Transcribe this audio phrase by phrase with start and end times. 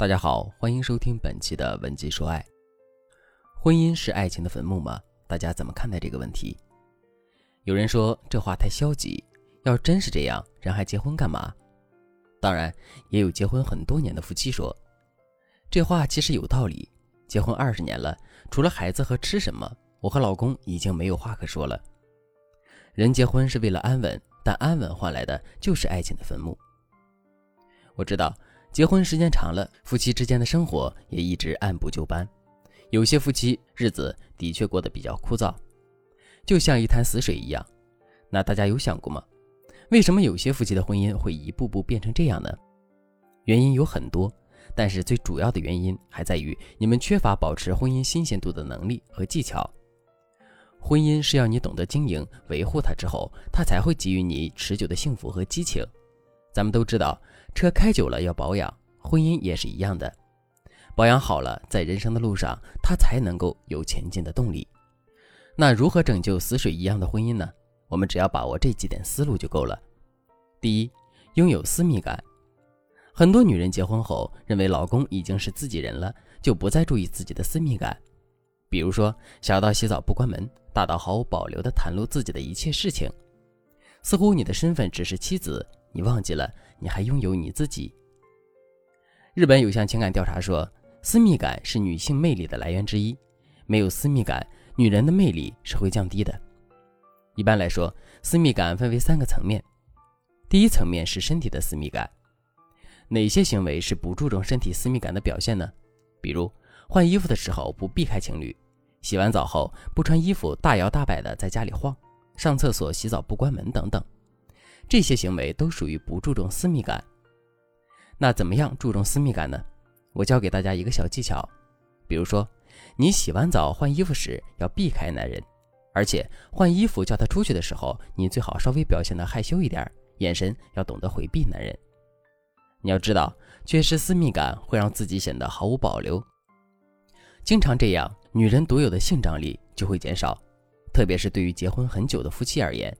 [0.00, 2.42] 大家好，欢迎收听本期的文姬说爱。
[3.54, 4.98] 婚姻是爱情的坟墓吗？
[5.26, 6.56] 大家怎么看待这个问题？
[7.64, 9.22] 有人说这话太消极，
[9.64, 11.54] 要真是这样，人还结婚干嘛？
[12.40, 12.74] 当然，
[13.10, 14.74] 也有结婚很多年的夫妻说，
[15.70, 16.90] 这话其实有道理。
[17.28, 18.16] 结婚二十年了，
[18.50, 19.70] 除了孩子和吃什么，
[20.00, 21.78] 我和老公已经没有话可说了。
[22.94, 26.56] 人结婚是为了安稳，但安稳换来的就是爱情的坟墓。
[27.96, 28.34] 我知道。
[28.72, 32.26] 结婚时间长了，夫妻之间的生活也一直按部就班。
[32.90, 35.54] 有些夫妻日子的确过得比较枯燥，
[36.46, 37.64] 就像一潭死水一样。
[38.30, 39.22] 那大家有想过吗？
[39.90, 42.50] 为什么有些夫妻的婚姻会一步步变成这样呢？
[43.44, 44.32] 原因有很多，
[44.74, 49.68] 但是最主要的原因还在于你们缺乏保持婚姻新鲜度的能力和技巧。
[50.80, 55.84] 婚姻是要你懂得经营、维护它之后，它才会给予你持久的幸福和激情。
[56.52, 57.20] 咱们都知道。
[57.54, 60.12] 车开久了要保养，婚姻也是一样的，
[60.94, 64.66] 保养好了，在人生的路上，它才能够有前进的动力。
[65.56, 67.50] 那如何拯救死水一样的婚姻呢？
[67.88, 69.78] 我们只要把握这几点思路就够了。
[70.60, 70.90] 第一，
[71.34, 72.22] 拥有私密感。
[73.12, 77.94] 很多女人结婚后，认为老公已经是自己人了，就不再注意自己的私密感。
[78.68, 83.10] 比如说，小到洗澡不关门，大到毫无保留地袒露自己的一切事情，
[84.02, 85.66] 似乎你的身份只是妻子。
[85.92, 87.94] 你忘记了，你还拥有你自己。
[89.34, 90.68] 日本有项情感调查说，
[91.02, 93.16] 私密感是女性魅力的来源之一，
[93.66, 96.40] 没有私密感，女人的魅力是会降低的。
[97.36, 99.62] 一般来说，私密感分为三个层面。
[100.48, 102.10] 第一层面是身体的私密感，
[103.08, 105.72] 哪些行为是不注重身体私密感的表现呢？
[106.20, 106.52] 比如
[106.88, 108.54] 换衣服的时候不避开情侣，
[109.00, 111.96] 洗完澡后不穿衣服大摇大摆的在家里晃，
[112.36, 114.04] 上厕所洗澡不关门等等。
[114.90, 117.02] 这些行为都属于不注重私密感。
[118.18, 119.56] 那怎么样注重私密感呢？
[120.12, 121.48] 我教给大家一个小技巧，
[122.08, 122.46] 比如说，
[122.96, 125.40] 你洗完澡换衣服时要避开男人，
[125.94, 129.88] 而且换衣服叫他出去的时候，你最好稍微表现的害羞一点，
[130.18, 131.72] 眼神要懂得回避男人。
[132.82, 133.32] 你要知道，
[133.64, 136.20] 缺失私密感会让自己显得毫无保留，
[137.44, 140.36] 经常这样，女人独有的性张力就会减少，
[140.92, 142.92] 特别是对于结婚很久的夫妻而言。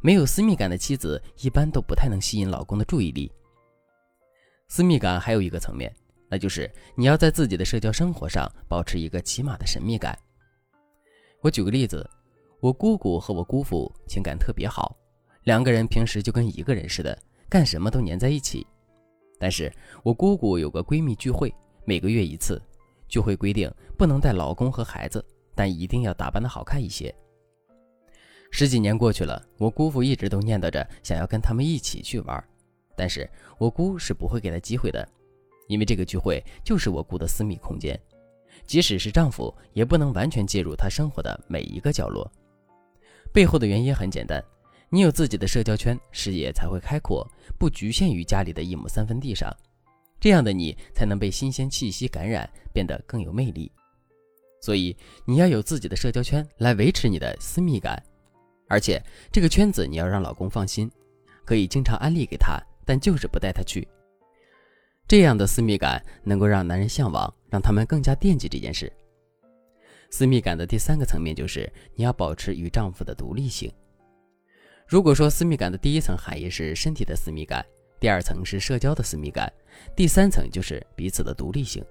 [0.00, 3.30] 没有私密感的妻子一般都不太能吸引老公的注意力。
[4.68, 5.94] 私密感还有一个层面，
[6.28, 10.18] 那就是你要在自己的社交生活上保持一个起码的神秘感。
[11.40, 12.08] 我举个例子，
[12.60, 14.96] 我姑姑和我姑父情感特别好，
[15.44, 17.18] 两个人平时就跟一个人似的，
[17.48, 18.66] 干什么都黏在一起。
[19.38, 19.70] 但是
[20.02, 21.52] 我姑姑有个闺蜜聚会，
[21.84, 22.62] 每个月一次，
[23.08, 23.68] 聚会规定
[23.98, 25.22] 不能带老公和孩子，
[25.54, 27.14] 但一定要打扮的好看一些。
[28.54, 32.44] 十几年过去了，我姑父一直都念叨着想要跟他们一起去玩，
[32.94, 35.08] 但是我姑是不会给他机会的，
[35.68, 37.98] 因为这个聚会就是我姑的私密空间，
[38.66, 42.30] 即使是丈夫也不能完全介入她生活的每一个角落。
[43.32, 44.44] 背后的原因很简单，
[44.90, 47.26] 你有自己的社交圈，视野才会开阔，
[47.58, 49.50] 不局限于家里的一亩三分地上，
[50.20, 53.72] 这样的你才能被新鲜气息感染，变得更有魅力。
[54.60, 58.00] 所以你要有自己的社交圈来维持你的私密感。
[58.72, 58.98] 而且
[59.30, 60.90] 这个圈子你要让老公放心，
[61.44, 63.86] 可以经常安利给他，但就是不带他去。
[65.06, 68.90] 这样的私密感能够让男人向往，让他们更加惦记这件事。
[70.08, 73.70] 私密感的第三个层面就是你要保持与丈夫的独立性。
[74.86, 77.62] 如果说私密感的第一层含义是身体的私密感，
[78.00, 79.52] 第二层是社交的私密感，
[79.94, 81.84] 第三层就是彼此的独立性。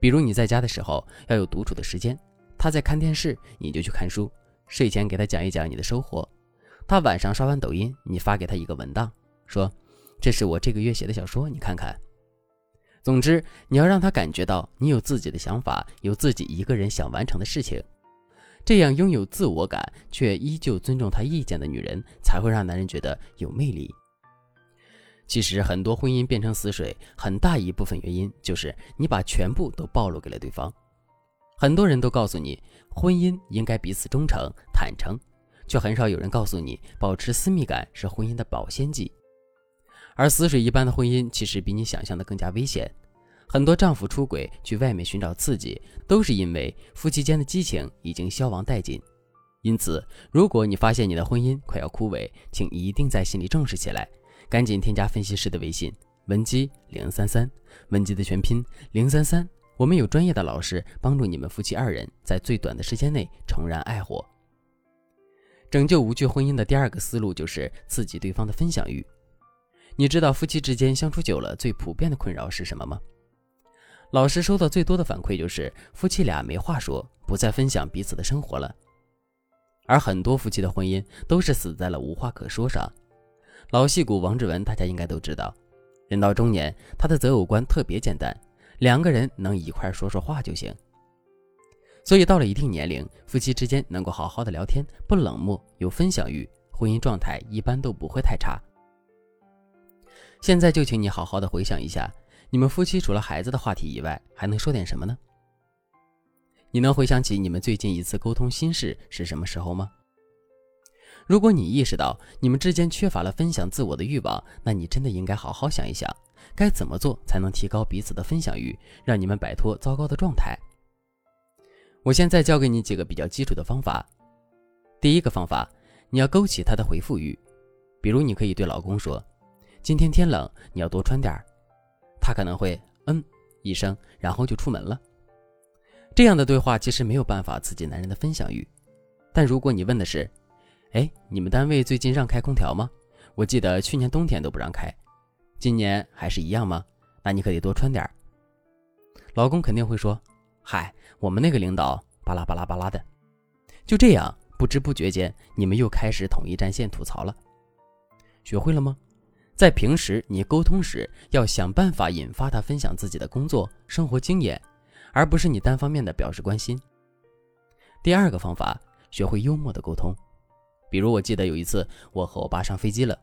[0.00, 2.18] 比如你在家的时候要有独处的时间，
[2.58, 4.28] 他在看电视，你就去看书。
[4.70, 6.26] 睡前给他讲一讲你的收获，
[6.86, 9.10] 他晚上刷完抖音，你发给他一个文档，
[9.46, 9.70] 说
[10.22, 11.94] 这是我这个月写的小说，你看看。
[13.02, 17.82] 总之，你要让他感觉到你有自己的想法，有自己一个人想完成的事情，
[18.64, 23.92] 这样拥有自我感却依旧尊重他意见的女人，才会让男人觉得有魅力。
[25.26, 30.72] 其实，很多婚姻变成死水，很大一部分原因就是你把全部都暴露给了对方。
[31.60, 32.58] 很多人都告诉你，
[32.88, 35.20] 婚姻应该彼此忠诚、坦诚，
[35.68, 39.12] 却很少有人告诉你，保持私密感是婚姻的保鲜剂。
[40.16, 42.90] 而死水一般的婚姻，其实比你想象的更加危险。
[43.46, 45.78] 很多丈夫出轨去外面寻找刺激，
[46.08, 48.98] 都是因为夫妻间的激情已经消亡殆尽。
[49.60, 54.08] 因此，如果你发现你的婚姻快要枯萎，请一定在心里重视起来，
[54.48, 55.92] 赶紧添加分析师的微信：
[56.28, 57.50] 文姬零三三，
[57.90, 59.46] 文姬的全拼零三三。
[59.80, 64.22] 我们有专业的老师帮助你们夫妻二人在最短的时间内重燃爱火。
[65.70, 69.02] 拯救无惧婚姻的第二个思路就是刺激对方的分享欲。
[69.96, 73.00] 你知道夫妻之间相处久了最普遍的困扰是什么吗？
[74.10, 78.70] 老师收到最多的反馈就是夫妻俩没话说，不再分享彼此的生活了。
[79.86, 82.86] 而很多夫妻的婚姻都是死在了无话可说上。
[83.70, 85.54] 老戏骨王志文，大家应该都知道，
[86.10, 88.38] 人到中年，他的择偶观特别简单，
[88.80, 90.74] 两个人能一块说说话就行。
[92.04, 98.60] 所以到了一定年龄，夫妻之间能够好好的聊天，不冷漠，有分享欲，婚姻状态一般都不会太差。
[100.40, 102.10] 现在就请你好好的回想一下，
[102.48, 105.16] 你们夫妻除了孩子的话题以外，还能说点什么呢？
[106.70, 109.92] 你能回想起你们最近一次沟通心事是什么时候吗？
[111.26, 116.10] 如果你意识到你们之间缺乏了分享自我的欲望，那你真的应该好好想一想，
[116.54, 120.58] 该怎么做才能提高彼此的分享欲，让你们摆脱糟糕的状态。
[122.02, 124.06] 我现在教给你几个比较基础的方法。
[125.00, 125.68] 第一个方法，
[126.08, 127.38] 你要勾起他的回复欲，
[128.00, 129.22] 比如你可以对老公说
[129.82, 131.44] ：“今天天冷，你要多穿点儿。”
[132.20, 133.22] 他可能会嗯
[133.62, 135.00] 一声，然后就出门了。
[136.14, 138.66] 这样的对话其实没有办法刺激男人的分享欲，
[139.32, 140.28] 但如果你问的是，
[140.92, 142.90] 哎，你们单位最近让开空调吗？
[143.36, 144.92] 我记得去年冬天都不让开，
[145.60, 146.82] 今年还是一样吗？
[147.22, 148.10] 那你可得多穿点儿。
[149.34, 150.18] 老公肯定会说，
[150.62, 152.98] 嗨，我们那个领导巴拉巴拉巴拉的。
[153.84, 157.36] 就这样，不知不觉间，你们又开始统一战线吐槽了。
[158.42, 158.96] 学会了吗？
[159.54, 164.60] 在平时你沟通时，要想办法引发他分享自己的工作、生活经验。
[165.12, 166.80] 而不是你单方面的表示关心。
[168.02, 168.80] 第二个方法，
[169.10, 170.14] 学会幽默的沟通。
[170.88, 173.18] 比如，我记得有一次，我和我爸上飞机了，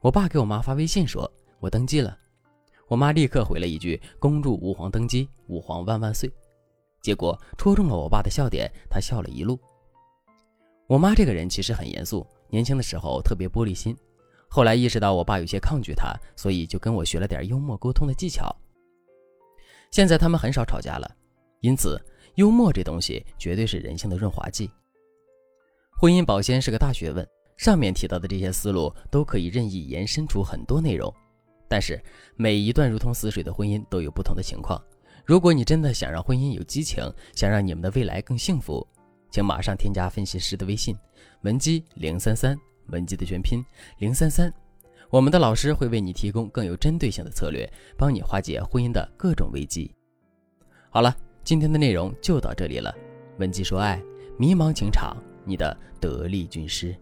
[0.00, 2.16] 我爸给我妈发微信说：“我登基了。”
[2.88, 6.30] 我妈立刻回了一句：“恭祝吾皇登基，吾皇万万岁。”
[7.02, 9.58] 结果戳中了我爸的笑点，他笑了一路。
[10.86, 13.94] 我妈这个人其实很严肃，年轻的时候特别玻璃心，
[14.48, 18.54] 后来意识到我爸有些抗拒她，所以就跟我学了点幽默沟通的技巧。
[19.90, 21.16] 现在他们很少吵架了，
[21.60, 22.02] 因此
[22.36, 24.70] 幽默这东西绝对是人性的润滑剂。
[26.00, 27.26] 婚姻保鲜是个大学问，
[27.58, 31.14] 上面提到的这些思路都可以任意延伸出很多内容。
[31.68, 32.02] 但是
[32.36, 34.82] 每一段如同死水的婚姻都有不同的情况。
[35.24, 37.04] 如果你真的想让婚姻有激情，
[37.34, 38.86] 想让你们的未来更幸福，
[39.30, 40.96] 请马上添加分析师的微信
[41.42, 43.62] 文姬零三三，文姬的全拼
[43.98, 44.52] 零三三。
[45.10, 49.94] 我们的老师会为你提供更有针对性的策略，帮你化解婚姻的各种危机。
[50.90, 52.94] 好了，今天的内容就到这里了。
[53.38, 54.02] 文姬说爱，
[54.38, 56.96] 迷茫情场，你的得力军师。